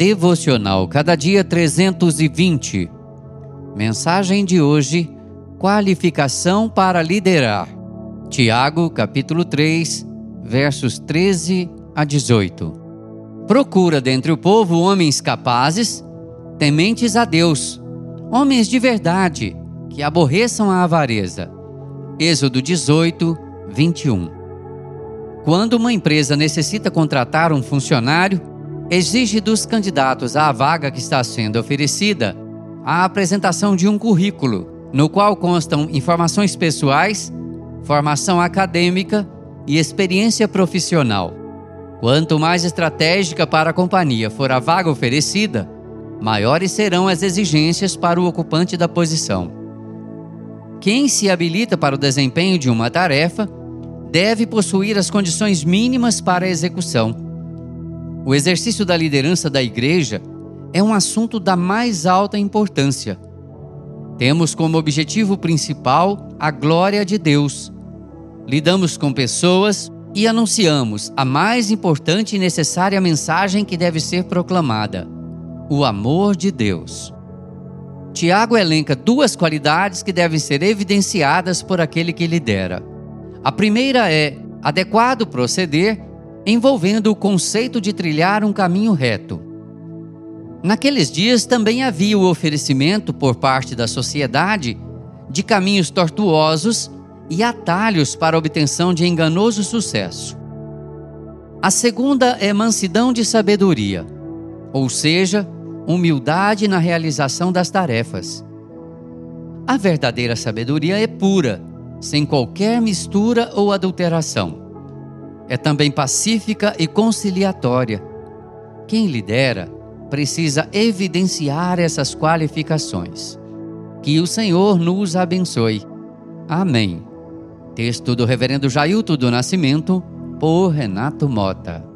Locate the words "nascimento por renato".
129.28-131.28